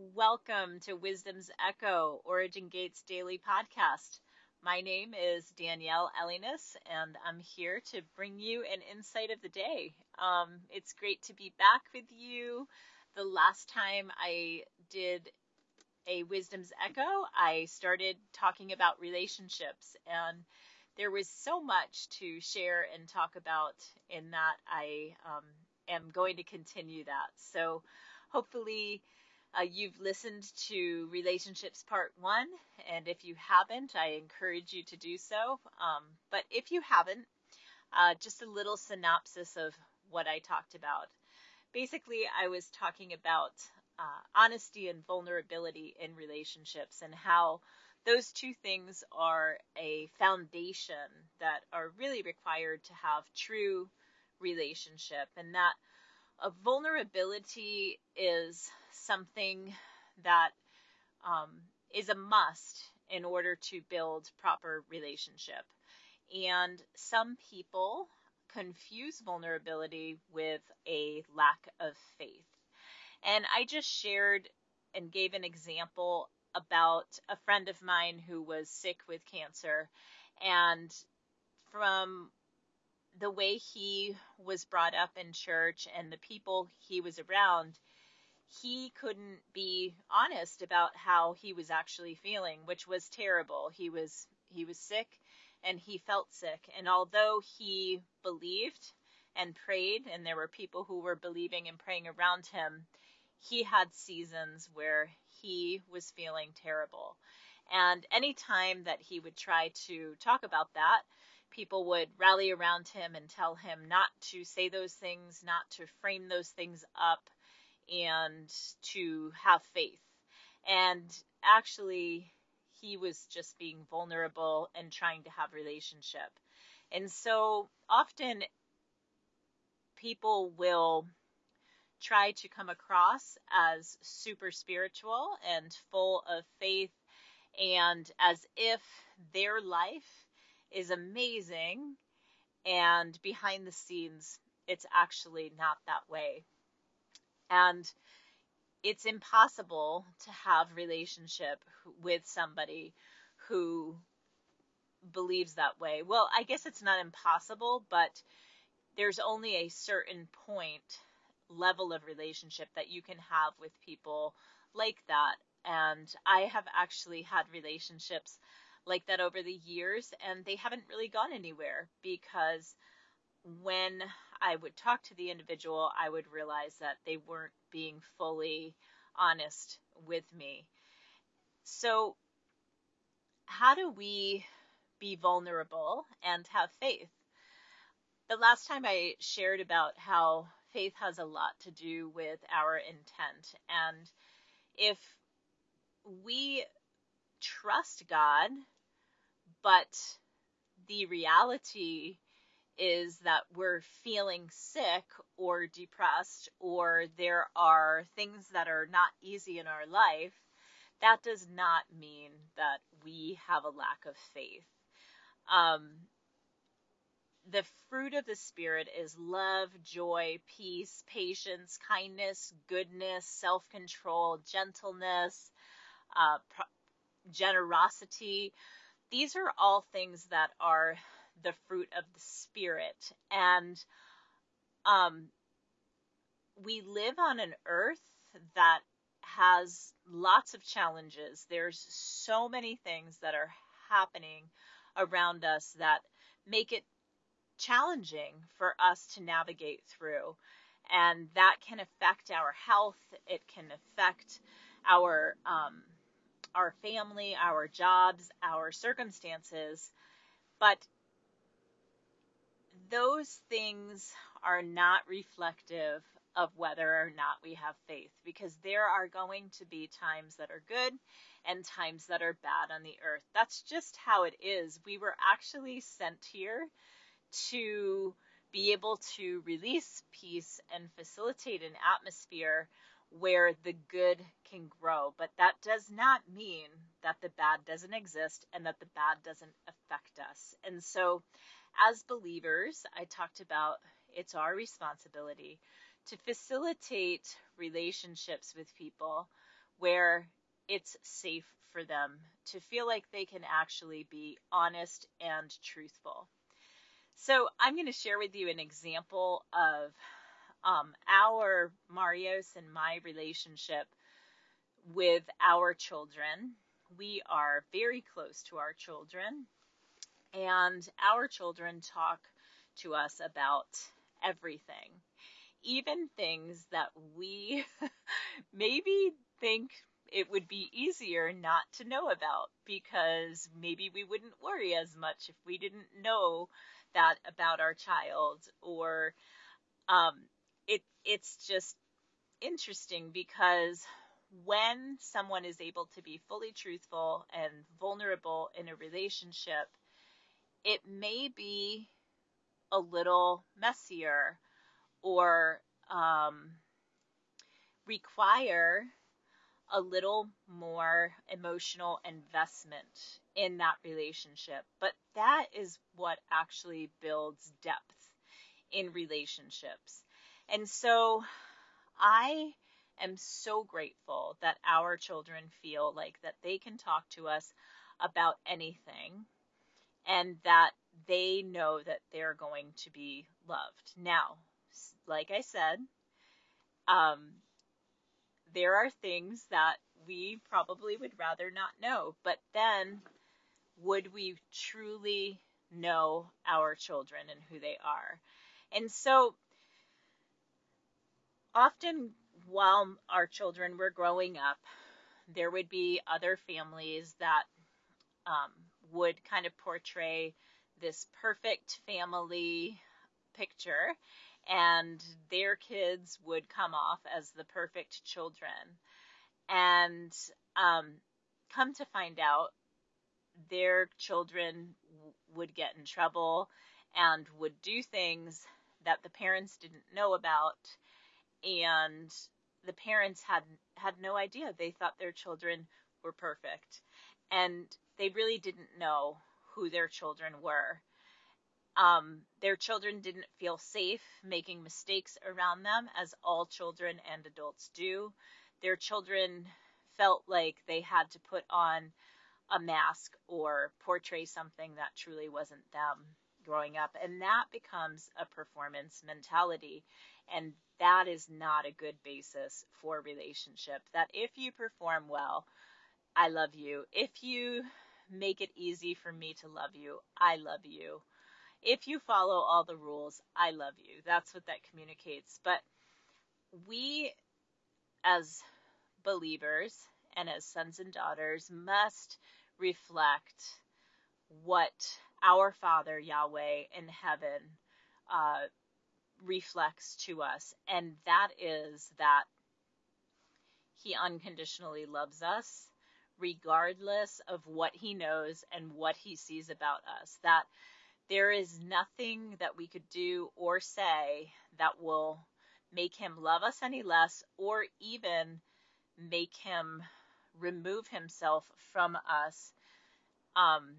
Welcome 0.00 0.80
to 0.86 0.94
Wisdom's 0.94 1.50
Echo, 1.68 2.22
Origin 2.24 2.68
Gates 2.68 3.02
Daily 3.02 3.38
Podcast. 3.38 4.20
My 4.62 4.80
name 4.80 5.12
is 5.12 5.50
Danielle 5.58 6.10
Elliness, 6.18 6.74
and 6.90 7.16
I'm 7.28 7.38
here 7.38 7.82
to 7.92 8.00
bring 8.16 8.38
you 8.38 8.62
an 8.62 8.80
insight 8.90 9.30
of 9.30 9.42
the 9.42 9.50
day. 9.50 9.92
Um, 10.18 10.60
it's 10.70 10.94
great 10.94 11.20
to 11.24 11.34
be 11.34 11.52
back 11.58 11.82
with 11.92 12.06
you. 12.08 12.66
The 13.14 13.24
last 13.24 13.68
time 13.68 14.10
I 14.18 14.62
did 14.90 15.28
a 16.06 16.22
Wisdom's 16.22 16.72
Echo, 16.82 17.26
I 17.38 17.66
started 17.66 18.16
talking 18.32 18.72
about 18.72 19.02
relationships, 19.02 19.96
and 20.06 20.38
there 20.96 21.10
was 21.10 21.28
so 21.28 21.62
much 21.62 22.08
to 22.20 22.40
share 22.40 22.86
and 22.94 23.06
talk 23.06 23.36
about 23.36 23.74
in 24.08 24.30
that. 24.30 24.56
I 24.66 25.14
um, 25.26 25.44
am 25.88 26.08
going 26.10 26.36
to 26.36 26.42
continue 26.42 27.04
that. 27.04 27.32
So 27.36 27.82
hopefully, 28.30 29.02
uh, 29.58 29.62
you've 29.62 29.98
listened 30.00 30.44
to 30.68 31.08
Relationships 31.10 31.84
Part 31.88 32.12
1, 32.20 32.46
and 32.94 33.08
if 33.08 33.24
you 33.24 33.34
haven't, 33.36 33.96
I 33.96 34.12
encourage 34.12 34.72
you 34.72 34.82
to 34.84 34.96
do 34.96 35.18
so. 35.18 35.58
Um, 35.80 36.04
but 36.30 36.44
if 36.50 36.70
you 36.70 36.80
haven't, 36.82 37.26
uh, 37.92 38.14
just 38.20 38.42
a 38.42 38.50
little 38.50 38.76
synopsis 38.76 39.56
of 39.56 39.74
what 40.10 40.26
I 40.28 40.38
talked 40.38 40.74
about. 40.74 41.06
Basically, 41.72 42.22
I 42.40 42.48
was 42.48 42.70
talking 42.70 43.12
about 43.12 43.52
uh, 43.98 44.22
honesty 44.34 44.88
and 44.88 45.04
vulnerability 45.06 45.94
in 46.00 46.14
relationships 46.14 47.02
and 47.02 47.14
how 47.14 47.60
those 48.06 48.32
two 48.32 48.54
things 48.62 49.04
are 49.12 49.58
a 49.76 50.08
foundation 50.18 50.94
that 51.40 51.60
are 51.72 51.92
really 51.98 52.22
required 52.22 52.82
to 52.84 52.92
have 52.94 53.24
true 53.36 53.88
relationship 54.40 55.28
and 55.36 55.54
that 55.54 55.74
a 56.42 56.50
vulnerability 56.64 57.98
is 58.16 58.68
something 58.92 59.72
that 60.24 60.50
um, 61.26 61.50
is 61.94 62.08
a 62.08 62.14
must 62.14 62.84
in 63.10 63.24
order 63.24 63.56
to 63.56 63.80
build 63.90 64.30
proper 64.40 64.84
relationship. 64.90 65.64
And 66.32 66.80
some 66.96 67.36
people 67.50 68.08
confuse 68.52 69.20
vulnerability 69.20 70.18
with 70.32 70.62
a 70.86 71.22
lack 71.36 71.68
of 71.80 71.92
faith. 72.18 72.46
And 73.24 73.44
I 73.54 73.64
just 73.64 73.88
shared 73.88 74.48
and 74.94 75.12
gave 75.12 75.34
an 75.34 75.44
example 75.44 76.28
about 76.54 77.06
a 77.28 77.36
friend 77.44 77.68
of 77.68 77.82
mine 77.82 78.18
who 78.18 78.42
was 78.42 78.68
sick 78.68 78.98
with 79.08 79.20
cancer. 79.30 79.88
And 80.42 80.90
from 81.70 82.30
the 83.20 83.30
way 83.30 83.56
he 83.56 84.16
was 84.38 84.64
brought 84.64 84.94
up 84.94 85.10
in 85.16 85.32
church 85.32 85.86
and 85.96 86.10
the 86.10 86.18
people 86.18 86.70
he 86.88 87.00
was 87.00 87.18
around, 87.18 87.78
he 88.62 88.90
couldn't 89.00 89.38
be 89.52 89.94
honest 90.10 90.62
about 90.62 90.96
how 90.96 91.34
he 91.34 91.52
was 91.52 91.70
actually 91.70 92.14
feeling, 92.14 92.60
which 92.64 92.88
was 92.88 93.08
terrible. 93.08 93.70
He 93.74 93.90
was 93.90 94.26
he 94.52 94.64
was 94.64 94.78
sick 94.78 95.06
and 95.62 95.78
he 95.78 95.98
felt 95.98 96.32
sick. 96.32 96.68
And 96.76 96.88
although 96.88 97.40
he 97.58 98.00
believed 98.22 98.92
and 99.36 99.54
prayed 99.54 100.08
and 100.12 100.26
there 100.26 100.36
were 100.36 100.48
people 100.48 100.84
who 100.84 101.00
were 101.00 101.14
believing 101.14 101.68
and 101.68 101.78
praying 101.78 102.08
around 102.08 102.46
him, 102.46 102.86
he 103.38 103.62
had 103.62 103.94
seasons 103.94 104.68
where 104.72 105.10
he 105.42 105.82
was 105.90 106.10
feeling 106.16 106.50
terrible. 106.62 107.16
And 107.72 108.04
any 108.10 108.34
time 108.34 108.84
that 108.84 109.00
he 109.00 109.20
would 109.20 109.36
try 109.36 109.70
to 109.86 110.14
talk 110.20 110.42
about 110.42 110.72
that, 110.74 111.02
people 111.50 111.86
would 111.86 112.08
rally 112.18 112.50
around 112.50 112.88
him 112.88 113.14
and 113.14 113.28
tell 113.28 113.54
him 113.54 113.88
not 113.88 114.08
to 114.30 114.44
say 114.44 114.68
those 114.68 114.92
things, 114.92 115.42
not 115.44 115.68
to 115.70 115.86
frame 116.00 116.28
those 116.28 116.48
things 116.48 116.84
up, 117.00 117.28
and 117.92 118.48
to 118.82 119.32
have 119.44 119.62
faith. 119.74 120.00
And 120.68 121.04
actually, 121.44 122.32
he 122.80 122.96
was 122.96 123.26
just 123.26 123.58
being 123.58 123.86
vulnerable 123.90 124.68
and 124.74 124.92
trying 124.92 125.22
to 125.24 125.30
have 125.30 125.52
relationship. 125.52 126.30
And 126.92 127.10
so 127.10 127.68
often 127.88 128.42
people 129.96 130.52
will 130.56 131.06
try 132.00 132.32
to 132.32 132.48
come 132.48 132.68
across 132.68 133.36
as 133.52 133.98
super 134.00 134.50
spiritual 134.50 135.36
and 135.56 135.76
full 135.90 136.22
of 136.28 136.44
faith 136.58 136.90
and 137.60 138.10
as 138.18 138.46
if 138.56 138.80
their 139.34 139.60
life 139.60 140.29
is 140.72 140.90
amazing 140.90 141.96
and 142.66 143.18
behind 143.22 143.66
the 143.66 143.72
scenes 143.72 144.38
it's 144.66 144.86
actually 144.94 145.52
not 145.58 145.78
that 145.86 146.02
way. 146.08 146.44
And 147.50 147.90
it's 148.82 149.04
impossible 149.04 150.06
to 150.24 150.30
have 150.30 150.68
relationship 150.76 151.58
with 152.02 152.22
somebody 152.26 152.94
who 153.48 153.96
believes 155.12 155.54
that 155.54 155.78
way. 155.80 156.02
Well 156.06 156.28
i 156.36 156.42
guess 156.44 156.66
it's 156.66 156.82
not 156.82 157.00
impossible 157.00 157.84
but 157.90 158.22
there's 158.96 159.18
only 159.18 159.56
a 159.56 159.68
certain 159.68 160.28
point 160.46 160.98
level 161.48 161.92
of 161.92 162.04
relationship 162.06 162.68
that 162.76 162.88
you 162.88 163.02
can 163.02 163.16
have 163.30 163.52
with 163.60 163.72
people 163.84 164.34
like 164.74 164.98
that. 165.08 165.36
And 165.64 166.08
i 166.26 166.40
have 166.42 166.64
actually 166.78 167.22
had 167.22 167.44
relationships 167.52 168.38
like 168.90 169.06
that 169.06 169.20
over 169.20 169.42
the 169.42 169.60
years, 169.64 170.12
and 170.28 170.44
they 170.44 170.56
haven't 170.56 170.82
really 170.90 171.08
gone 171.08 171.32
anywhere 171.32 171.88
because 172.02 172.74
when 173.62 174.02
I 174.42 174.56
would 174.56 174.76
talk 174.76 175.02
to 175.04 175.14
the 175.14 175.30
individual, 175.30 175.90
I 175.98 176.10
would 176.10 176.26
realize 176.30 176.74
that 176.80 176.96
they 177.06 177.16
weren't 177.16 177.52
being 177.70 178.00
fully 178.18 178.74
honest 179.16 179.78
with 180.06 180.24
me. 180.36 180.66
So, 181.62 182.16
how 183.46 183.74
do 183.74 183.90
we 183.90 184.44
be 184.98 185.16
vulnerable 185.16 186.06
and 186.22 186.46
have 186.48 186.70
faith? 186.80 187.08
The 188.28 188.36
last 188.36 188.66
time 188.66 188.84
I 188.84 189.14
shared 189.20 189.60
about 189.60 189.92
how 189.96 190.46
faith 190.72 190.94
has 191.00 191.18
a 191.18 191.24
lot 191.24 191.52
to 191.60 191.70
do 191.70 192.10
with 192.10 192.38
our 192.54 192.76
intent. 192.76 193.54
And 193.68 194.10
if 194.76 194.98
we 196.24 196.64
trust 197.40 198.04
God, 198.08 198.50
but 199.62 199.88
the 200.88 201.06
reality 201.06 202.16
is 202.78 203.18
that 203.18 203.42
we're 203.54 203.82
feeling 204.02 204.48
sick 204.50 205.04
or 205.36 205.66
depressed 205.66 206.48
or 206.58 207.04
there 207.18 207.46
are 207.54 208.04
things 208.16 208.48
that 208.52 208.68
are 208.68 208.86
not 208.90 209.10
easy 209.22 209.58
in 209.58 209.66
our 209.66 209.86
life, 209.86 210.32
that 211.02 211.22
does 211.22 211.46
not 211.54 211.82
mean 211.98 212.30
that 212.56 212.78
we 213.04 213.38
have 213.48 213.64
a 213.64 213.68
lack 213.68 214.06
of 214.06 214.16
faith. 214.34 214.64
Um, 215.52 215.90
the 217.50 217.64
fruit 217.88 218.14
of 218.14 218.26
the 218.26 218.36
Spirit 218.36 218.88
is 219.02 219.16
love, 219.18 219.70
joy, 219.84 220.38
peace, 220.56 221.02
patience, 221.06 221.78
kindness, 221.88 222.52
goodness, 222.68 223.26
self 223.26 223.68
control, 223.70 224.38
gentleness, 224.50 225.50
uh, 226.16 226.38
generosity. 227.30 228.52
These 229.10 229.36
are 229.36 229.52
all 229.58 229.84
things 229.92 230.26
that 230.30 230.50
are 230.60 230.96
the 231.42 231.54
fruit 231.68 231.88
of 231.96 232.04
the 232.14 232.20
Spirit. 232.20 233.12
And 233.30 233.82
um, 234.86 235.28
we 236.64 236.82
live 236.86 237.18
on 237.18 237.40
an 237.40 237.54
earth 237.66 238.00
that 238.54 238.80
has 239.22 239.92
lots 240.10 240.54
of 240.54 240.64
challenges. 240.64 241.46
There's 241.50 241.84
so 241.88 242.48
many 242.48 242.76
things 242.84 243.18
that 243.22 243.34
are 243.34 243.50
happening 243.88 244.44
around 244.96 245.44
us 245.44 245.74
that 245.78 246.00
make 246.46 246.72
it 246.72 246.84
challenging 247.58 248.34
for 248.58 248.74
us 248.78 249.06
to 249.14 249.22
navigate 249.22 249.82
through. 249.86 250.36
And 250.92 251.28
that 251.34 251.56
can 251.66 251.80
affect 251.80 252.30
our 252.30 252.52
health. 252.66 252.98
It 253.26 253.42
can 253.54 253.66
affect 253.72 254.40
our 254.88 255.36
um, 255.46 255.82
our 256.54 256.74
family, 256.82 257.36
our 257.40 257.68
jobs, 257.68 258.28
our 258.42 258.72
circumstances. 258.72 259.90
But 260.58 260.78
those 262.90 263.28
things 263.48 264.10
are 264.42 264.62
not 264.62 265.00
reflective 265.08 266.02
of 266.36 266.50
whether 266.56 266.88
or 266.88 267.12
not 267.16 267.42
we 267.42 267.54
have 267.54 267.74
faith 267.88 268.10
because 268.24 268.56
there 268.62 268.84
are 268.84 269.08
going 269.08 269.50
to 269.58 269.66
be 269.66 269.90
times 270.00 270.36
that 270.36 270.50
are 270.50 270.62
good 270.68 270.92
and 271.46 271.64
times 271.64 272.06
that 272.06 272.22
are 272.22 272.38
bad 272.42 272.74
on 272.74 272.82
the 272.82 272.96
earth. 273.04 273.22
That's 273.34 273.62
just 273.62 273.96
how 273.96 274.24
it 274.24 274.34
is. 274.40 274.78
We 274.86 274.98
were 274.98 275.14
actually 275.32 275.80
sent 275.80 276.24
here 276.32 276.66
to 277.50 278.14
be 278.52 278.72
able 278.72 278.98
to 279.16 279.42
release 279.44 280.02
peace 280.12 280.60
and 280.74 280.90
facilitate 280.96 281.62
an 281.62 281.72
atmosphere 281.96 282.68
where 283.10 283.52
the 283.64 283.76
good 283.90 284.18
can 284.50 284.68
grow. 284.80 285.14
But 285.18 285.30
that 285.38 285.54
does 285.62 285.90
not 285.90 286.22
mean 286.34 286.68
that 287.02 287.16
the 287.20 287.30
bad 287.36 287.60
doesn't 287.66 287.94
exist 287.94 288.46
and 288.52 288.66
that 288.66 288.78
the 288.80 288.86
bad 288.94 289.22
doesn't 289.24 289.52
affect 289.68 290.18
us. 290.30 290.54
And 290.64 290.82
so, 290.82 291.22
as 291.88 292.02
believers, 292.02 292.84
I 292.96 293.04
talked 293.04 293.40
about 293.40 293.76
it's 294.14 294.34
our 294.34 294.54
responsibility 294.54 295.58
to 296.08 296.16
facilitate 296.18 297.36
relationships 297.56 298.54
with 298.56 298.74
people 298.74 299.28
where 299.78 300.26
it's 300.68 300.96
safe 301.02 301.46
for 301.72 301.84
them 301.84 302.18
to 302.46 302.60
feel 302.60 302.86
like 302.86 303.04
they 303.12 303.24
can 303.24 303.42
actually 303.48 304.06
be 304.10 304.38
honest 304.52 305.06
and 305.20 305.50
truthful. 305.62 306.26
So 307.14 307.48
I'm 307.60 307.74
going 307.74 307.86
to 307.86 307.92
share 307.92 308.18
with 308.18 308.34
you 308.34 308.48
an 308.48 308.58
example 308.58 309.44
of 309.52 309.92
um, 310.64 310.92
our 311.08 311.72
Marios 311.94 312.56
and 312.56 312.72
my 312.72 313.00
relationship 313.04 313.86
with 314.94 315.22
our 315.40 315.74
children. 315.74 316.54
We 316.98 317.22
are 317.30 317.64
very 317.72 318.04
close 318.14 318.42
to 318.44 318.56
our 318.56 318.72
children, 318.72 319.46
and 320.34 320.86
our 321.12 321.28
children 321.28 321.80
talk 321.80 322.20
to 322.78 322.94
us 322.94 323.20
about 323.24 323.68
everything, 324.24 324.90
even 325.62 326.08
things 326.16 326.66
that 326.72 326.88
we 327.16 327.64
maybe 328.54 329.12
think 329.40 329.70
it 330.12 330.30
would 330.30 330.48
be 330.48 330.70
easier 330.72 331.32
not 331.32 331.62
to 331.78 331.84
know 331.84 332.10
about 332.10 332.50
because 332.66 333.48
maybe 333.58 333.90
we 333.94 334.04
wouldn't 334.04 334.42
worry 334.42 334.74
as 334.74 334.96
much 334.96 335.28
if 335.28 335.36
we 335.46 335.58
didn't 335.58 335.86
know 336.02 336.48
that 336.94 337.16
about 337.26 337.60
our 337.60 337.74
child 337.74 338.40
or 338.60 339.14
um, 339.88 340.14
it 340.70 340.82
it's 341.04 341.46
just 341.48 341.76
interesting 342.40 343.10
because 343.12 343.82
when 344.44 344.96
someone 345.00 345.44
is 345.44 345.60
able 345.60 345.88
to 345.94 346.02
be 346.02 346.20
fully 346.28 346.52
truthful 346.52 347.26
and 347.34 347.52
vulnerable 347.80 348.50
in 348.58 348.68
a 348.68 348.76
relationship, 348.76 349.68
it 350.64 350.80
may 350.86 351.28
be 351.28 351.88
a 352.72 352.80
little 352.80 353.44
messier 353.60 354.38
or 355.02 355.60
um, 355.90 356.52
require 357.86 358.84
a 359.72 359.80
little 359.80 360.28
more 360.48 361.12
emotional 361.28 362.00
investment 362.04 363.20
in 363.36 363.58
that 363.58 363.76
relationship. 363.84 364.64
But 364.80 364.92
that 365.14 365.46
is 365.52 365.78
what 365.96 366.18
actually 366.30 366.90
builds 367.00 367.52
depth 367.62 368.10
in 368.72 368.92
relationships. 368.92 370.04
And 370.52 370.68
so 370.68 371.22
I 371.98 372.52
am 373.00 373.16
so 373.16 373.64
grateful 373.64 374.36
that 374.42 374.58
our 374.66 374.96
children 374.96 375.44
feel 375.62 375.92
like 375.94 376.16
that 376.22 376.34
they 376.42 376.58
can 376.58 376.76
talk 376.76 377.08
to 377.10 377.28
us 377.28 377.52
about 378.00 378.34
anything 378.46 379.26
and 380.06 380.36
that 380.44 380.70
they 381.06 381.42
know 381.42 381.80
that 381.86 382.00
they're 382.12 382.34
going 382.34 382.72
to 382.84 382.90
be 382.90 383.26
loved. 383.48 383.92
Now, 383.96 384.38
like 385.06 385.30
I 385.30 385.42
said, 385.42 385.78
um, 386.88 387.30
there 388.52 388.74
are 388.76 388.90
things 389.02 389.44
that 389.50 389.76
we 390.06 390.40
probably 390.48 390.96
would 390.96 391.12
rather 391.18 391.50
not 391.50 391.70
know, 391.80 392.14
but 392.24 392.38
then 392.54 393.00
would 393.82 394.12
we 394.12 394.36
truly 394.52 395.38
know 395.70 396.30
our 396.48 396.74
children 396.74 397.22
and 397.30 397.40
who 397.48 397.60
they 397.60 397.76
are? 397.84 398.18
And 398.72 398.90
so 398.90 399.34
often 401.54 402.10
while 402.46 402.96
our 403.08 403.26
children 403.26 403.76
were 403.76 403.90
growing 403.90 404.36
up, 404.36 404.58
there 405.34 405.50
would 405.50 405.68
be 405.68 406.00
other 406.06 406.38
families 406.46 407.14
that 407.20 407.44
um, 408.26 408.50
would 408.92 409.16
kind 409.24 409.46
of 409.46 409.56
portray 409.58 410.34
this 410.80 411.06
perfect 411.20 411.80
family 411.86 412.80
picture 413.36 413.94
and 414.48 415.02
their 415.30 415.56
kids 415.56 416.18
would 416.24 416.48
come 416.48 416.74
off 416.74 417.00
as 417.16 417.30
the 417.30 417.44
perfect 417.44 418.04
children. 418.04 418.50
And 419.48 420.12
um, 420.56 420.94
come 421.54 421.74
to 421.74 421.84
find 421.92 422.18
out, 422.18 422.48
their 423.50 423.88
children 423.98 424.74
w- 424.96 425.12
would 425.34 425.54
get 425.54 425.76
in 425.78 425.84
trouble 425.84 426.48
and 426.96 427.26
would 427.38 427.60
do 427.62 427.82
things 427.82 428.44
that 428.84 429.02
the 429.02 429.10
parents 429.10 429.56
didn't 429.56 429.82
know 429.94 430.14
about. 430.14 430.58
And 431.44 432.10
the 432.64 432.72
parents 432.72 433.22
had 433.22 433.42
had 433.76 433.94
no 434.00 434.16
idea. 434.16 434.52
They 434.56 434.72
thought 434.72 434.98
their 434.98 435.12
children 435.12 435.66
were 436.02 436.12
perfect. 436.12 436.82
And 437.30 437.66
they 437.98 438.10
really 438.10 438.38
didn't 438.38 438.78
know 438.78 439.18
who 439.54 439.70
their 439.70 439.88
children 439.88 440.34
were. 440.42 440.80
Um, 441.76 442.22
their 442.40 442.56
children 442.56 443.00
didn't 443.00 443.26
feel 443.38 443.56
safe 443.56 444.02
making 444.22 444.62
mistakes 444.62 445.16
around 445.26 445.62
them, 445.62 445.88
as 445.96 446.14
all 446.22 446.46
children 446.46 447.00
and 447.10 447.24
adults 447.24 447.70
do. 447.74 448.12
Their 448.60 448.76
children 448.76 449.46
felt 449.96 450.24
like 450.26 450.56
they 450.66 450.80
had 450.80 451.10
to 451.12 451.20
put 451.20 451.44
on 451.48 451.92
a 452.50 452.58
mask 452.60 453.12
or 453.28 453.70
portray 453.84 454.24
something 454.24 454.74
that 454.74 454.96
truly 454.96 455.28
wasn't 455.28 455.70
them 455.72 456.16
growing 456.44 456.76
up. 456.76 456.96
And 457.02 457.22
that 457.22 457.44
becomes 457.52 458.08
a 458.20 458.24
performance 458.26 459.02
mentality. 459.06 459.84
And 460.34 460.52
that 460.78 461.08
is 461.08 461.28
not 461.30 461.66
a 461.66 461.72
good 461.72 461.96
basis 462.04 462.64
for 462.80 463.00
relationship. 463.00 463.82
That 463.92 464.08
if 464.14 464.30
you 464.36 464.52
perform 464.52 465.04
well, 465.08 465.44
I 466.16 466.28
love 466.28 466.54
you. 466.54 466.84
If 466.92 467.22
you 467.22 467.62
make 468.10 468.40
it 468.40 468.50
easy 468.56 468.94
for 468.94 469.12
me 469.12 469.34
to 469.40 469.48
love 469.48 469.74
you, 469.74 469.98
I 470.18 470.36
love 470.36 470.60
you 470.64 471.02
if 471.62 471.86
you 471.86 471.98
follow 471.98 472.36
all 472.36 472.64
the 472.64 472.76
rules, 472.76 473.20
I 473.36 473.50
love 473.50 473.74
you. 473.78 474.00
That's 474.04 474.32
what 474.34 474.46
that 474.46 474.62
communicates. 474.70 475.40
But 475.44 475.60
we, 476.66 477.12
as 478.04 478.40
believers 479.04 479.74
and 480.16 480.28
as 480.28 480.44
sons 480.44 480.80
and 480.80 480.92
daughters, 480.92 481.50
must 481.52 482.18
reflect 482.58 483.60
what 484.44 484.72
our 485.22 485.52
Father 485.60 485.98
Yahweh 485.98 486.64
in 486.76 486.88
heaven 486.88 487.40
uh, 488.12 488.46
reflects 489.24 489.96
to 490.06 490.22
us, 490.22 490.54
and 490.68 490.94
that 491.06 491.28
is 491.38 491.90
that 491.98 492.24
He 493.82 493.94
unconditionally 493.94 494.86
loves 494.86 495.22
us, 495.22 495.70
regardless 496.18 497.20
of 497.28 497.46
what 497.46 497.74
He 497.74 497.94
knows 497.94 498.44
and 498.52 498.72
what 498.72 498.96
He 498.96 499.16
sees 499.16 499.50
about 499.50 499.80
us. 500.02 500.18
That 500.22 500.44
there 501.10 501.32
is 501.32 501.58
nothing 501.58 502.36
that 502.38 502.56
we 502.56 502.68
could 502.68 502.88
do 502.88 503.30
or 503.34 503.58
say 503.60 504.32
that 504.58 504.80
will 504.80 505.26
make 505.72 505.94
him 505.96 506.16
love 506.16 506.42
us 506.42 506.62
any 506.62 506.82
less 506.82 507.24
or 507.36 507.64
even 507.80 508.40
make 508.96 509.34
him 509.36 509.82
remove 510.38 510.86
himself 510.88 511.44
from 511.72 511.96
us. 512.08 512.52
Um, 513.34 513.76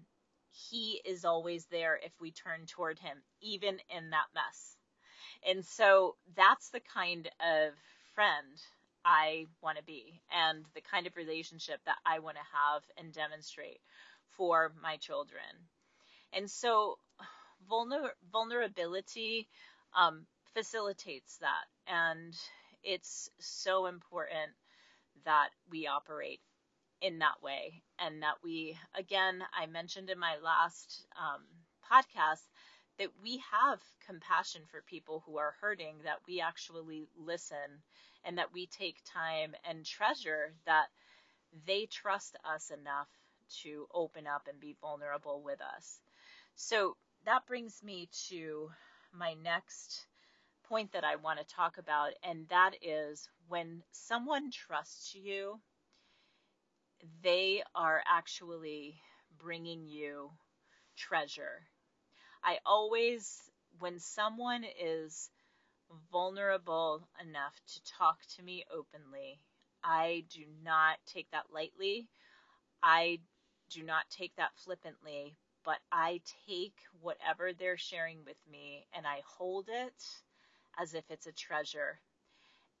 he 0.52 1.00
is 1.04 1.24
always 1.24 1.66
there 1.66 1.98
if 2.02 2.12
we 2.20 2.30
turn 2.30 2.66
toward 2.66 2.98
him, 2.98 3.18
even 3.40 3.78
in 3.96 4.10
that 4.10 4.26
mess. 4.34 4.76
And 5.48 5.64
so 5.64 6.16
that's 6.36 6.70
the 6.70 6.80
kind 6.80 7.26
of 7.40 7.72
friend 8.14 8.60
I 9.04 9.46
want 9.62 9.78
to 9.78 9.84
be 9.84 10.20
and 10.30 10.64
the 10.74 10.80
kind 10.80 11.06
of 11.06 11.16
relationship 11.16 11.80
that 11.86 11.98
I 12.06 12.20
want 12.20 12.36
to 12.36 12.42
have 12.42 12.82
and 12.96 13.12
demonstrate 13.12 13.80
for 14.36 14.72
my 14.80 14.96
children. 14.98 15.42
And 16.32 16.50
so 16.50 16.98
vulner- 17.70 18.12
vulnerability 18.30 19.48
um, 19.96 20.26
facilitates 20.54 21.38
that. 21.38 21.66
And 21.86 22.34
it's 22.82 23.30
so 23.40 23.86
important 23.86 24.52
that 25.24 25.48
we 25.70 25.86
operate 25.86 26.40
in 27.02 27.18
that 27.18 27.42
way 27.42 27.82
and 27.98 28.22
that 28.22 28.36
we, 28.42 28.78
again, 28.94 29.42
I 29.58 29.66
mentioned 29.66 30.10
in 30.10 30.18
my 30.18 30.36
last 30.42 31.06
um, 31.18 31.42
podcast 31.90 32.46
that 32.98 33.08
we 33.22 33.42
have 33.52 33.80
compassion 34.06 34.62
for 34.70 34.82
people 34.82 35.22
who 35.26 35.38
are 35.38 35.54
hurting, 35.60 35.96
that 36.04 36.20
we 36.28 36.40
actually 36.40 37.08
listen 37.16 37.82
and 38.24 38.38
that 38.38 38.54
we 38.54 38.66
take 38.66 38.96
time 39.04 39.54
and 39.68 39.84
treasure 39.84 40.54
that 40.66 40.86
they 41.66 41.86
trust 41.86 42.36
us 42.44 42.70
enough 42.70 43.08
to 43.62 43.86
open 43.92 44.26
up 44.26 44.48
and 44.48 44.60
be 44.60 44.76
vulnerable 44.80 45.42
with 45.42 45.60
us. 45.60 46.00
So 46.54 46.96
that 47.26 47.46
brings 47.46 47.82
me 47.82 48.08
to 48.28 48.70
my 49.12 49.34
next 49.42 50.06
point 50.64 50.92
that 50.92 51.04
I 51.04 51.16
want 51.16 51.38
to 51.40 51.54
talk 51.54 51.78
about, 51.78 52.12
and 52.22 52.48
that 52.48 52.76
is 52.82 53.28
when 53.48 53.82
someone 53.92 54.50
trusts 54.50 55.14
you, 55.14 55.60
they 57.22 57.62
are 57.74 58.02
actually 58.06 59.00
bringing 59.38 59.86
you 59.86 60.30
treasure. 60.96 61.66
I 62.44 62.58
always, 62.64 63.50
when 63.78 63.98
someone 63.98 64.64
is 64.80 65.30
vulnerable 66.10 67.08
enough 67.20 67.54
to 67.66 67.82
talk 67.84 68.18
to 68.36 68.42
me 68.42 68.64
openly, 68.72 69.40
I 69.84 70.24
do 70.30 70.44
not 70.62 70.98
take 71.06 71.30
that 71.32 71.52
lightly. 71.52 72.08
I 72.82 73.20
do 73.70 73.82
not 73.82 74.04
take 74.10 74.34
that 74.36 74.56
flippantly, 74.56 75.36
but 75.64 75.78
I 75.90 76.20
take 76.48 76.74
whatever 77.00 77.52
they're 77.52 77.76
sharing 77.76 78.24
with 78.24 78.38
me 78.50 78.86
and 78.92 79.06
I 79.06 79.22
hold 79.26 79.68
it 79.68 80.04
as 80.78 80.94
if 80.94 81.04
it's 81.10 81.26
a 81.26 81.32
treasure. 81.32 82.00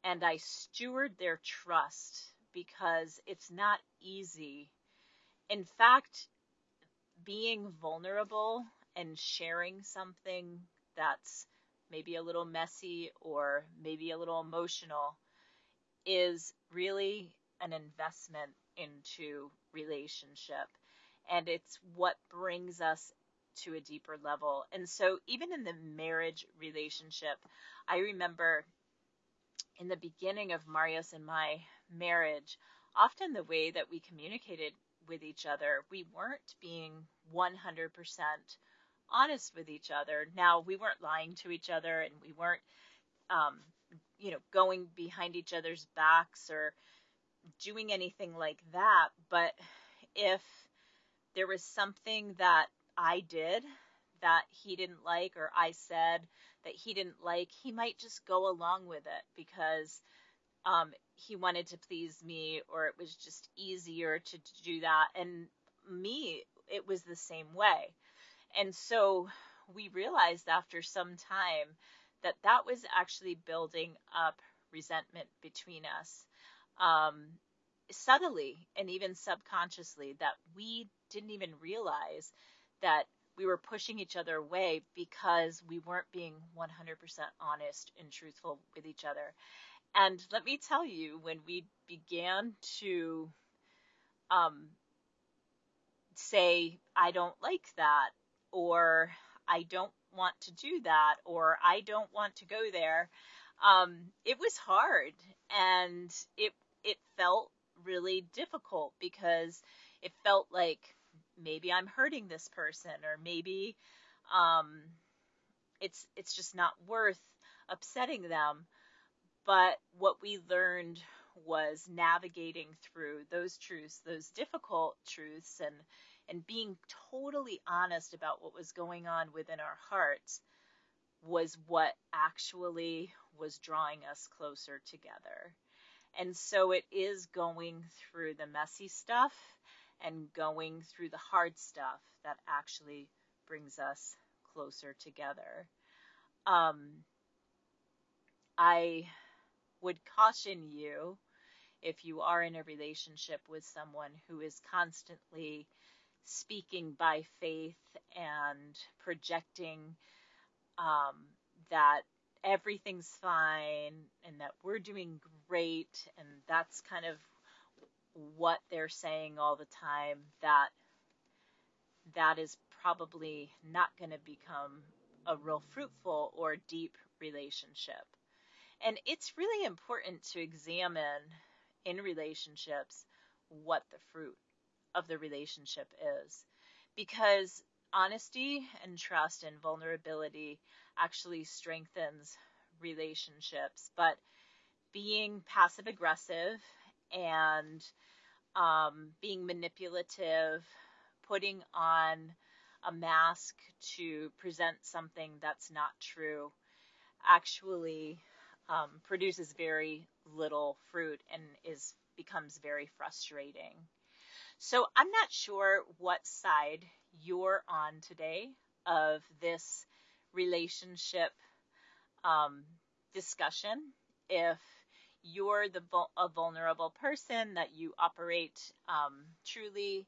And 0.04 0.24
I 0.24 0.38
steward 0.38 1.12
their 1.18 1.40
trust 1.44 2.31
because 2.52 3.20
it's 3.26 3.50
not 3.50 3.78
easy. 4.00 4.70
In 5.48 5.64
fact, 5.64 6.28
being 7.24 7.70
vulnerable 7.80 8.64
and 8.96 9.18
sharing 9.18 9.82
something 9.82 10.60
that's 10.96 11.46
maybe 11.90 12.16
a 12.16 12.22
little 12.22 12.44
messy 12.44 13.10
or 13.20 13.64
maybe 13.82 14.10
a 14.10 14.18
little 14.18 14.40
emotional 14.40 15.16
is 16.04 16.52
really 16.72 17.30
an 17.60 17.72
investment 17.72 18.50
into 18.76 19.50
relationship 19.72 20.68
and 21.30 21.48
it's 21.48 21.78
what 21.94 22.16
brings 22.30 22.80
us 22.80 23.12
to 23.54 23.74
a 23.74 23.80
deeper 23.80 24.16
level. 24.22 24.64
And 24.72 24.88
so 24.88 25.18
even 25.26 25.52
in 25.52 25.64
the 25.64 25.74
marriage 25.96 26.46
relationship, 26.58 27.36
I 27.86 27.98
remember 27.98 28.64
in 29.78 29.88
the 29.88 29.96
beginning 29.96 30.52
of 30.52 30.66
Marius 30.66 31.12
and 31.12 31.24
my 31.24 31.58
marriage, 31.92 32.58
often 32.96 33.32
the 33.32 33.44
way 33.44 33.70
that 33.70 33.90
we 33.90 34.00
communicated 34.00 34.72
with 35.08 35.22
each 35.22 35.46
other, 35.46 35.84
we 35.90 36.04
weren't 36.14 36.54
being 36.60 36.92
100% 37.34 37.88
honest 39.10 39.52
with 39.56 39.68
each 39.68 39.90
other. 39.90 40.28
Now, 40.36 40.60
we 40.60 40.76
weren't 40.76 41.02
lying 41.02 41.34
to 41.42 41.50
each 41.50 41.70
other 41.70 42.00
and 42.00 42.14
we 42.22 42.32
weren't, 42.32 42.62
um, 43.30 43.60
you 44.18 44.30
know, 44.30 44.38
going 44.52 44.86
behind 44.96 45.36
each 45.36 45.52
other's 45.52 45.86
backs 45.96 46.50
or 46.50 46.72
doing 47.62 47.92
anything 47.92 48.34
like 48.34 48.58
that. 48.72 49.08
But 49.30 49.52
if 50.14 50.42
there 51.34 51.46
was 51.46 51.62
something 51.62 52.34
that 52.38 52.66
I 52.96 53.20
did 53.20 53.64
that 54.20 54.42
he 54.50 54.76
didn't 54.76 55.04
like 55.04 55.36
or 55.36 55.50
I 55.56 55.72
said 55.72 56.20
that 56.64 56.74
he 56.74 56.94
didn't 56.94 57.22
like, 57.22 57.48
he 57.50 57.72
might 57.72 57.98
just 57.98 58.24
go 58.26 58.48
along 58.48 58.86
with 58.86 59.04
it 59.04 59.24
because 59.36 60.00
um, 60.64 60.92
he 61.26 61.36
wanted 61.36 61.66
to 61.68 61.78
please 61.78 62.22
me 62.24 62.62
or 62.72 62.86
it 62.86 62.94
was 62.98 63.14
just 63.14 63.48
easier 63.56 64.18
to, 64.18 64.38
to 64.38 64.62
do 64.64 64.80
that. 64.80 65.06
And 65.14 65.46
me, 65.90 66.42
it 66.68 66.86
was 66.86 67.02
the 67.02 67.16
same 67.16 67.54
way. 67.54 67.94
And 68.58 68.74
so 68.74 69.28
we 69.74 69.88
realized 69.92 70.48
after 70.48 70.82
some 70.82 71.16
time 71.16 71.76
that 72.22 72.34
that 72.44 72.66
was 72.66 72.84
actually 72.98 73.38
building 73.46 73.94
up 74.16 74.40
resentment 74.72 75.28
between 75.42 75.82
us. 76.00 76.24
Um, 76.80 77.26
subtly 77.90 78.56
and 78.76 78.88
even 78.88 79.14
subconsciously 79.14 80.16
that 80.18 80.34
we 80.56 80.88
didn't 81.10 81.30
even 81.30 81.50
realize 81.60 82.32
that 82.80 83.04
we 83.36 83.46
were 83.46 83.58
pushing 83.58 83.98
each 83.98 84.16
other 84.16 84.36
away 84.36 84.82
because 84.94 85.62
we 85.68 85.78
weren't 85.78 86.10
being 86.12 86.34
100% 86.58 86.68
honest 87.40 87.92
and 87.98 88.10
truthful 88.10 88.58
with 88.74 88.86
each 88.86 89.04
other. 89.04 89.34
And 89.94 90.24
let 90.32 90.44
me 90.44 90.58
tell 90.58 90.84
you, 90.86 91.18
when 91.20 91.40
we 91.46 91.66
began 91.86 92.54
to 92.80 93.30
um, 94.30 94.68
say, 96.14 96.78
I 96.96 97.10
don't 97.10 97.34
like 97.42 97.66
that, 97.76 98.10
or 98.52 99.10
I 99.48 99.64
don't 99.64 99.92
want 100.14 100.34
to 100.42 100.52
do 100.52 100.80
that, 100.84 101.16
or 101.24 101.58
I 101.64 101.80
don't 101.80 102.12
want 102.12 102.36
to 102.36 102.46
go 102.46 102.60
there, 102.72 103.10
um, 103.64 103.98
it 104.24 104.38
was 104.38 104.56
hard 104.56 105.12
and 105.56 106.10
it 106.36 106.52
it 106.84 106.96
felt 107.16 107.50
really 107.84 108.26
difficult 108.34 108.92
because 109.00 109.62
it 110.02 110.12
felt 110.24 110.48
like 110.52 110.80
maybe 111.40 111.72
I'm 111.72 111.86
hurting 111.86 112.26
this 112.28 112.48
person 112.48 112.90
or 113.04 113.18
maybe 113.22 113.76
um, 114.34 114.82
it's 115.80 116.06
it's 116.16 116.34
just 116.34 116.54
not 116.54 116.72
worth 116.86 117.20
upsetting 117.68 118.22
them. 118.22 118.66
But 119.46 119.78
what 119.98 120.16
we 120.22 120.38
learned 120.48 121.00
was 121.44 121.88
navigating 121.90 122.68
through 122.82 123.22
those 123.30 123.56
truths, 123.56 124.00
those 124.04 124.28
difficult 124.30 124.96
truths 125.06 125.60
and 125.60 125.74
and 126.28 126.46
being 126.46 126.76
totally 127.10 127.60
honest 127.66 128.14
about 128.14 128.42
what 128.42 128.54
was 128.54 128.70
going 128.72 129.08
on 129.08 129.32
within 129.34 129.58
our 129.58 129.76
hearts 129.90 130.40
was 131.22 131.58
what 131.66 131.92
actually 132.12 133.12
was 133.36 133.58
drawing 133.58 134.00
us 134.10 134.28
closer 134.38 134.80
together. 134.86 135.54
And 136.18 136.36
so 136.36 136.72
it 136.72 136.84
is 136.92 137.26
going 137.26 137.82
through 137.98 138.34
the 138.34 138.46
messy 138.46 138.88
stuff 138.88 139.32
and 140.04 140.32
going 140.32 140.82
through 140.82 141.10
the 141.10 141.18
hard 141.18 141.58
stuff 141.58 142.00
that 142.24 142.36
actually 142.48 143.08
brings 143.46 143.78
us 143.78 144.16
closer 144.54 144.94
together. 145.00 145.68
Um, 146.46 147.04
I 148.58 149.06
would 149.82 149.98
caution 150.16 150.68
you 150.70 151.18
if 151.82 152.04
you 152.04 152.20
are 152.20 152.42
in 152.42 152.56
a 152.56 152.62
relationship 152.62 153.40
with 153.48 153.64
someone 153.64 154.12
who 154.28 154.40
is 154.40 154.60
constantly 154.72 155.66
speaking 156.24 156.94
by 156.98 157.22
faith 157.40 157.74
and 158.16 158.76
projecting 159.00 159.96
um, 160.78 161.16
that 161.70 162.02
everything's 162.44 163.10
fine 163.20 163.94
and 164.24 164.40
that 164.40 164.52
we're 164.62 164.78
doing 164.78 165.20
great 165.48 166.06
and 166.18 166.26
that's 166.48 166.80
kind 166.82 167.04
of 167.04 167.16
what 168.36 168.58
they're 168.70 168.88
saying 168.88 169.38
all 169.38 169.56
the 169.56 169.66
time 169.80 170.18
that 170.42 170.68
that 172.14 172.38
is 172.38 172.56
probably 172.82 173.50
not 173.72 173.88
going 173.98 174.10
to 174.10 174.18
become 174.24 174.82
a 175.26 175.36
real 175.36 175.62
fruitful 175.72 176.32
or 176.36 176.56
deep 176.68 176.96
relationship. 177.20 178.04
And 178.84 178.98
it's 179.06 179.38
really 179.38 179.64
important 179.64 180.22
to 180.32 180.40
examine 180.40 181.22
in 181.84 181.98
relationships 181.98 183.06
what 183.48 183.82
the 183.90 183.98
fruit 184.12 184.36
of 184.94 185.06
the 185.08 185.18
relationship 185.18 185.88
is. 186.24 186.44
Because 186.96 187.62
honesty 187.92 188.66
and 188.84 188.98
trust 188.98 189.44
and 189.44 189.60
vulnerability 189.60 190.58
actually 190.98 191.44
strengthens 191.44 192.36
relationships. 192.80 193.90
But 193.96 194.16
being 194.92 195.42
passive 195.46 195.86
aggressive 195.86 196.60
and 197.12 197.84
um, 198.56 199.10
being 199.20 199.46
manipulative, 199.46 200.64
putting 201.28 201.62
on 201.74 202.34
a 202.86 202.92
mask 202.92 203.54
to 203.96 204.30
present 204.38 204.76
something 204.82 205.32
that's 205.40 205.70
not 205.70 205.90
true, 206.00 206.52
actually 207.28 208.18
um, 208.68 208.90
produces 209.04 209.52
very 209.56 210.06
little 210.34 210.76
fruit 210.90 211.20
and 211.32 211.42
is 211.64 211.94
becomes 212.16 212.58
very 212.62 212.88
frustrating. 212.98 213.74
So 214.58 214.86
I'm 214.96 215.10
not 215.10 215.30
sure 215.32 215.82
what 215.98 216.26
side 216.26 216.84
you're 217.22 217.62
on 217.68 217.94
today 218.06 218.50
of 218.86 219.22
this 219.40 219.86
relationship 220.32 221.30
um, 222.24 222.64
discussion. 223.14 223.92
If 224.28 224.58
you're 225.22 225.68
the 225.68 225.82
a 226.16 226.28
vulnerable 226.28 226.94
person, 227.00 227.54
that 227.54 227.74
you 227.74 227.92
operate 227.98 228.58
um, 228.88 229.24
truly, 229.46 230.06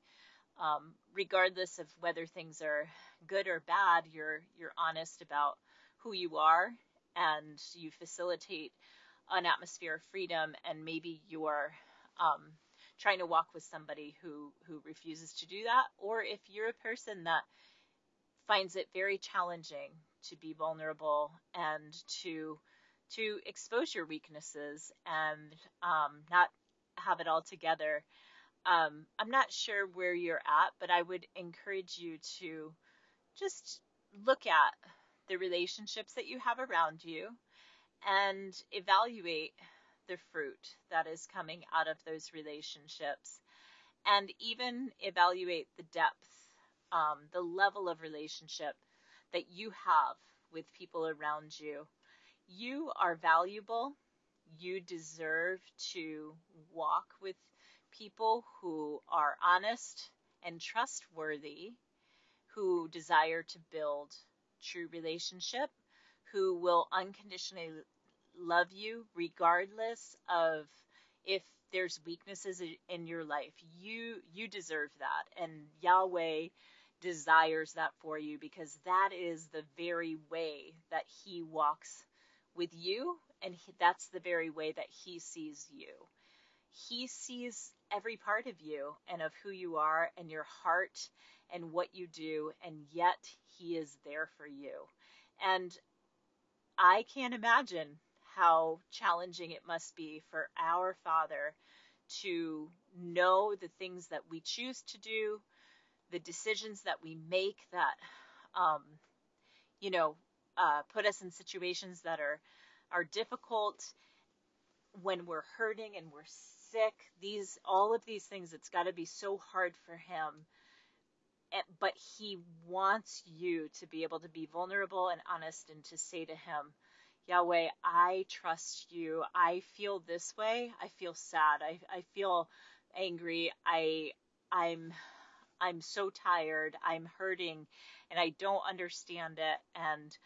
um, 0.60 0.94
regardless 1.14 1.78
of 1.78 1.86
whether 2.00 2.26
things 2.26 2.62
are 2.62 2.88
good 3.26 3.46
or 3.46 3.60
bad. 3.66 4.04
You're 4.12 4.40
you're 4.58 4.74
honest 4.78 5.22
about 5.22 5.54
who 5.98 6.12
you 6.12 6.36
are, 6.36 6.70
and 7.16 7.58
you 7.74 7.90
facilitate 7.90 8.72
an 9.30 9.46
atmosphere 9.46 9.94
of 9.94 10.02
freedom. 10.10 10.54
And 10.68 10.84
maybe 10.84 11.22
you're 11.28 11.72
um, 12.20 12.52
trying 12.98 13.18
to 13.18 13.26
walk 13.26 13.46
with 13.54 13.64
somebody 13.64 14.14
who 14.22 14.52
who 14.66 14.80
refuses 14.84 15.32
to 15.34 15.46
do 15.46 15.64
that, 15.64 15.84
or 15.98 16.22
if 16.22 16.40
you're 16.46 16.68
a 16.68 16.84
person 16.84 17.24
that 17.24 17.42
finds 18.46 18.76
it 18.76 18.86
very 18.92 19.18
challenging 19.18 19.90
to 20.28 20.36
be 20.36 20.54
vulnerable 20.54 21.32
and 21.54 21.94
to 22.22 22.58
to 23.10 23.38
expose 23.46 23.94
your 23.94 24.06
weaknesses 24.06 24.90
and 25.06 25.52
um, 25.82 26.22
not 26.30 26.48
have 26.96 27.20
it 27.20 27.28
all 27.28 27.42
together. 27.42 28.02
Um, 28.66 29.04
I'm 29.18 29.30
not 29.30 29.52
sure 29.52 29.86
where 29.86 30.14
you're 30.14 30.36
at, 30.36 30.72
but 30.80 30.90
I 30.90 31.02
would 31.02 31.26
encourage 31.36 31.98
you 31.98 32.18
to 32.38 32.72
just 33.38 33.80
look 34.26 34.46
at 34.46 34.72
the 35.28 35.36
relationships 35.36 36.14
that 36.14 36.26
you 36.26 36.38
have 36.40 36.58
around 36.58 37.04
you 37.04 37.28
and 38.06 38.54
evaluate 38.72 39.54
the 40.08 40.18
fruit 40.32 40.76
that 40.90 41.06
is 41.06 41.26
coming 41.32 41.62
out 41.74 41.88
of 41.88 41.96
those 42.04 42.32
relationships 42.34 43.40
and 44.06 44.32
even 44.38 44.90
evaluate 45.00 45.68
the 45.76 45.84
depth, 45.84 46.50
um, 46.92 47.18
the 47.32 47.40
level 47.40 47.88
of 47.88 48.02
relationship 48.02 48.74
that 49.32 49.50
you 49.50 49.70
have 49.70 50.16
with 50.52 50.72
people 50.74 51.06
around 51.06 51.58
you 51.58 51.86
you 52.48 52.92
are 53.00 53.16
valuable. 53.16 53.96
You 54.58 54.80
deserve 54.80 55.60
to 55.92 56.34
walk 56.72 57.06
with 57.20 57.36
people 57.90 58.44
who 58.60 59.00
are 59.08 59.36
honest 59.42 60.10
and 60.42 60.60
trustworthy, 60.60 61.72
who 62.54 62.88
desire 62.88 63.42
to 63.42 63.58
build 63.70 64.14
true 64.64 64.88
relationship, 64.92 65.70
who 66.32 66.58
will 66.58 66.88
unconditionally 66.92 67.70
love 68.38 68.68
you 68.72 69.06
regardless 69.14 70.16
of 70.28 70.66
if 71.24 71.42
there's 71.72 72.00
weaknesses 72.06 72.62
in 72.88 73.06
your 73.06 73.24
life, 73.24 73.52
you 73.80 74.16
you 74.32 74.48
deserve 74.48 74.90
that 74.98 75.42
and 75.42 75.52
Yahweh 75.80 76.48
desires 77.00 77.72
that 77.74 77.90
for 78.00 78.18
you 78.18 78.38
because 78.38 78.78
that 78.84 79.10
is 79.12 79.48
the 79.48 79.64
very 79.76 80.16
way 80.30 80.72
that 80.90 81.04
he 81.24 81.42
walks 81.42 82.04
with 82.56 82.70
you 82.72 83.16
and 83.42 83.54
he, 83.54 83.74
that's 83.78 84.08
the 84.08 84.20
very 84.20 84.50
way 84.50 84.72
that 84.72 84.86
he 84.88 85.18
sees 85.18 85.66
you. 85.76 85.92
He 86.88 87.06
sees 87.06 87.72
every 87.92 88.16
part 88.16 88.46
of 88.46 88.60
you 88.60 88.94
and 89.08 89.22
of 89.22 89.32
who 89.42 89.50
you 89.50 89.76
are 89.76 90.10
and 90.16 90.30
your 90.30 90.44
heart 90.44 91.10
and 91.52 91.72
what 91.72 91.88
you 91.94 92.06
do 92.06 92.52
and 92.64 92.76
yet 92.92 93.18
he 93.58 93.76
is 93.76 93.96
there 94.04 94.28
for 94.36 94.46
you. 94.46 94.72
And 95.44 95.76
I 96.78 97.04
can't 97.14 97.34
imagine 97.34 97.98
how 98.36 98.80
challenging 98.90 99.52
it 99.52 99.66
must 99.66 99.94
be 99.96 100.22
for 100.30 100.48
our 100.58 100.96
Father 101.04 101.54
to 102.22 102.70
know 102.96 103.54
the 103.54 103.70
things 103.78 104.08
that 104.08 104.22
we 104.30 104.40
choose 104.40 104.82
to 104.82 104.98
do, 104.98 105.40
the 106.10 106.18
decisions 106.18 106.82
that 106.82 107.02
we 107.02 107.16
make 107.28 107.58
that, 107.72 107.94
um, 108.54 108.82
you 109.80 109.90
know, 109.90 110.16
uh, 110.56 110.82
put 110.92 111.06
us 111.06 111.22
in 111.22 111.30
situations 111.30 112.02
that 112.02 112.20
are 112.20 112.40
are 112.92 113.04
difficult 113.04 113.84
when 115.02 115.26
we're 115.26 115.42
hurting 115.56 115.96
and 115.96 116.12
we're 116.12 116.22
sick. 116.70 116.94
These 117.20 117.58
all 117.64 117.94
of 117.94 118.04
these 118.04 118.24
things, 118.24 118.52
it's 118.52 118.68
got 118.68 118.84
to 118.84 118.92
be 118.92 119.04
so 119.06 119.38
hard 119.38 119.74
for 119.86 119.96
him. 119.96 120.46
But 121.80 121.94
he 122.16 122.38
wants 122.66 123.22
you 123.26 123.68
to 123.78 123.86
be 123.86 124.02
able 124.02 124.20
to 124.20 124.28
be 124.28 124.46
vulnerable 124.46 125.08
and 125.08 125.20
honest 125.32 125.70
and 125.70 125.84
to 125.84 125.98
say 125.98 126.24
to 126.24 126.34
him, 126.34 126.72
Yahweh, 127.26 127.68
I 127.84 128.26
trust 128.28 128.92
you. 128.92 129.24
I 129.34 129.60
feel 129.76 130.00
this 130.00 130.36
way. 130.36 130.72
I 130.82 130.88
feel 130.88 131.14
sad. 131.14 131.62
I, 131.62 131.80
I 131.90 132.02
feel 132.14 132.48
angry. 132.96 133.52
I 133.66 134.12
I'm 134.52 134.92
I'm 135.60 135.80
so 135.80 136.10
tired. 136.10 136.76
I'm 136.84 137.08
hurting 137.18 137.66
and 138.10 138.20
I 138.20 138.30
don't 138.38 138.62
understand 138.68 139.38
it 139.38 139.58
and 139.74 140.16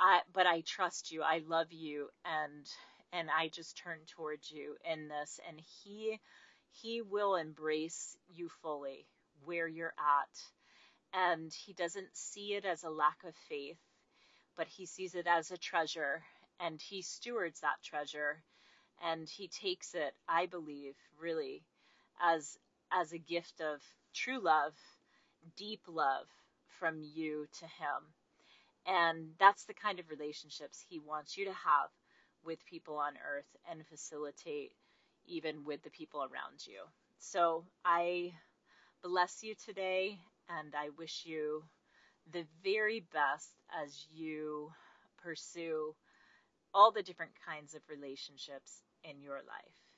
I 0.00 0.20
but 0.32 0.46
I 0.46 0.62
trust 0.62 1.12
you. 1.12 1.22
I 1.22 1.42
love 1.46 1.72
you 1.72 2.08
and 2.24 2.66
and 3.12 3.30
I 3.30 3.48
just 3.48 3.76
turn 3.78 4.00
towards 4.06 4.50
you 4.50 4.76
in 4.84 5.08
this 5.08 5.40
and 5.48 5.60
he 5.60 6.20
he 6.72 7.02
will 7.02 7.36
embrace 7.36 8.16
you 8.28 8.48
fully 8.62 9.06
where 9.44 9.68
you're 9.68 9.94
at 9.98 10.40
and 11.12 11.52
he 11.52 11.72
doesn't 11.72 12.16
see 12.16 12.54
it 12.54 12.64
as 12.64 12.84
a 12.84 12.90
lack 12.90 13.18
of 13.26 13.34
faith 13.48 13.78
but 14.56 14.66
he 14.66 14.86
sees 14.86 15.14
it 15.14 15.26
as 15.26 15.50
a 15.50 15.58
treasure 15.58 16.22
and 16.60 16.80
he 16.80 17.02
stewards 17.02 17.60
that 17.60 17.82
treasure 17.82 18.42
and 19.04 19.28
he 19.28 19.48
takes 19.48 19.94
it 19.94 20.14
i 20.28 20.46
believe 20.46 20.94
really 21.20 21.62
as 22.22 22.58
as 22.92 23.12
a 23.12 23.18
gift 23.18 23.60
of 23.60 23.80
true 24.12 24.40
love 24.40 24.74
deep 25.56 25.80
love 25.88 26.26
from 26.78 27.02
you 27.02 27.46
to 27.58 27.64
him. 27.64 28.14
And 28.86 29.30
that's 29.38 29.64
the 29.64 29.74
kind 29.74 30.00
of 30.00 30.10
relationships 30.10 30.84
he 30.88 30.98
wants 30.98 31.36
you 31.36 31.44
to 31.44 31.52
have 31.52 31.90
with 32.44 32.64
people 32.64 32.96
on 32.96 33.12
earth 33.16 33.56
and 33.70 33.86
facilitate 33.86 34.72
even 35.26 35.64
with 35.64 35.82
the 35.82 35.90
people 35.90 36.20
around 36.20 36.66
you. 36.66 36.80
So 37.18 37.64
i 37.84 38.32
bless 39.02 39.42
you 39.42 39.54
today 39.54 40.18
and 40.48 40.74
i 40.74 40.88
wish 40.98 41.24
you 41.24 41.62
the 42.32 42.44
very 42.62 43.00
best 43.12 43.50
as 43.82 44.06
you 44.12 44.70
pursue 45.22 45.94
all 46.74 46.92
the 46.92 47.02
different 47.02 47.32
kinds 47.46 47.74
of 47.74 47.82
relationships 47.88 48.82
in 49.04 49.20
your 49.20 49.36
life. 49.36 49.89